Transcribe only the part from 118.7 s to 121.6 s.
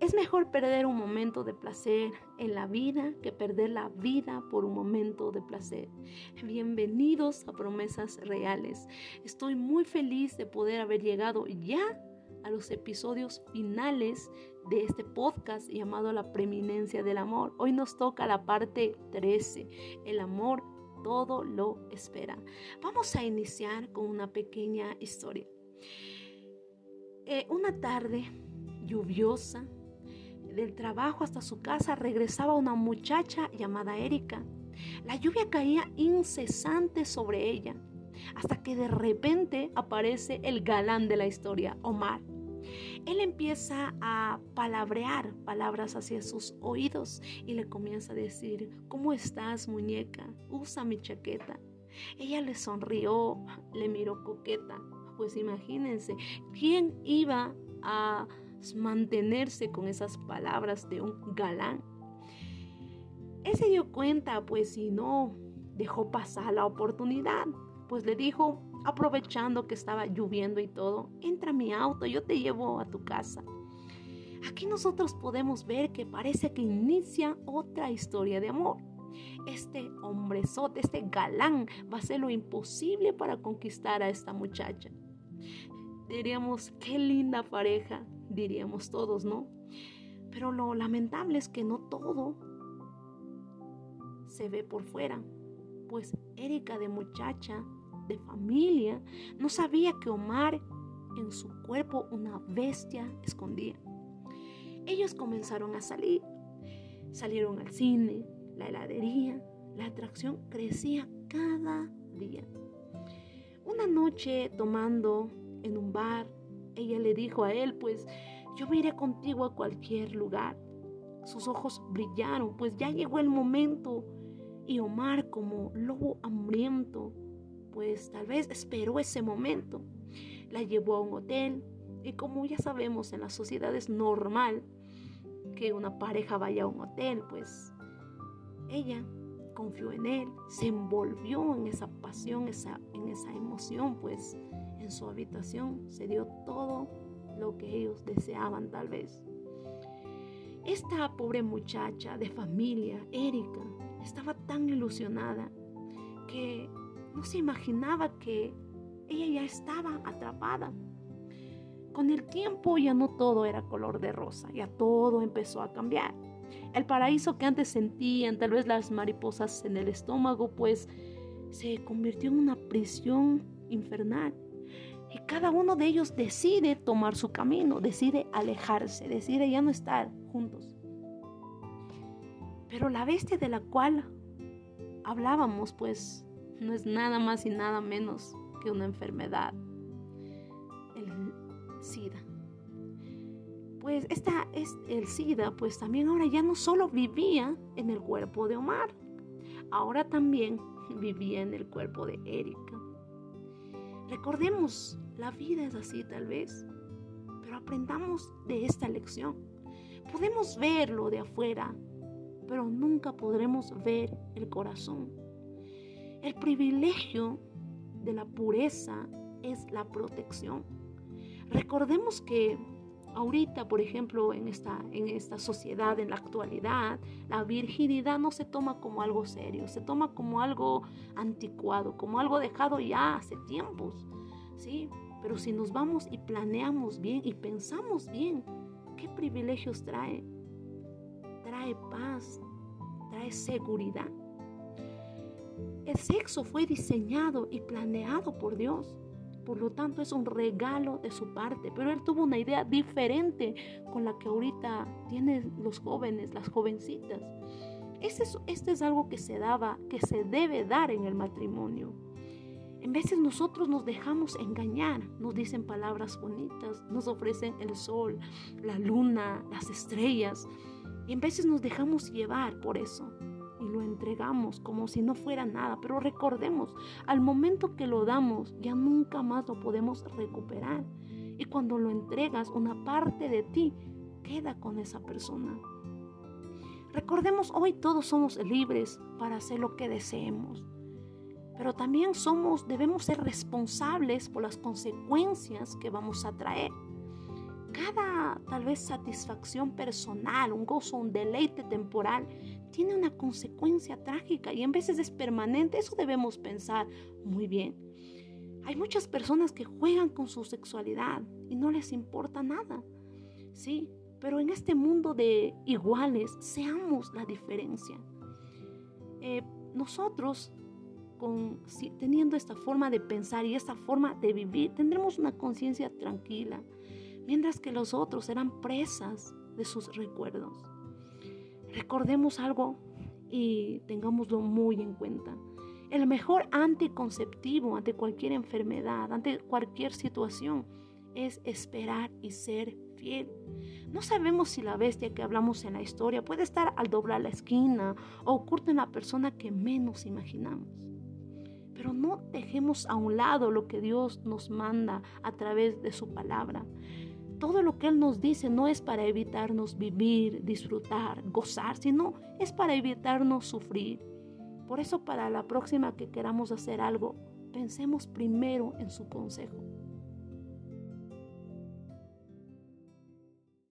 iré contigo a cualquier lugar. Sus